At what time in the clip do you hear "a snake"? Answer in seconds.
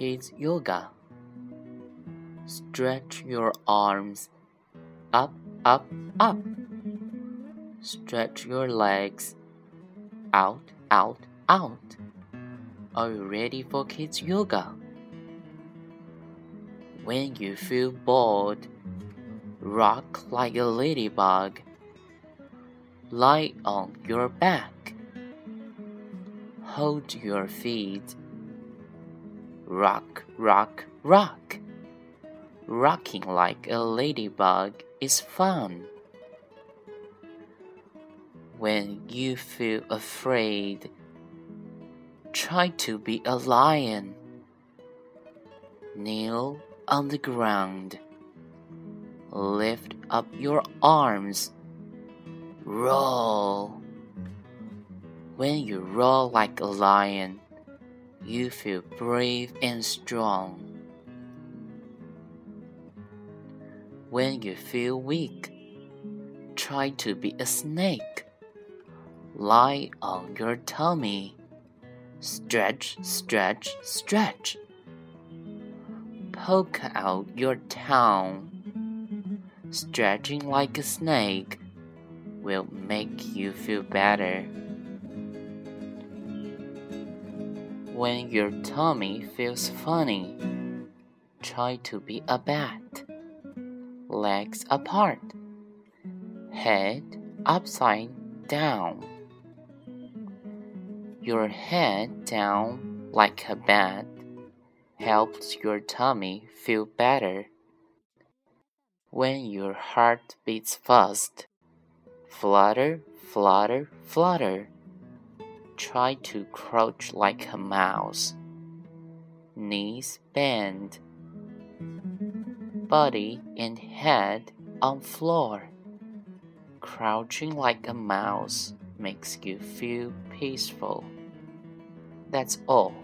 67.38-68.24, 80.78-81.58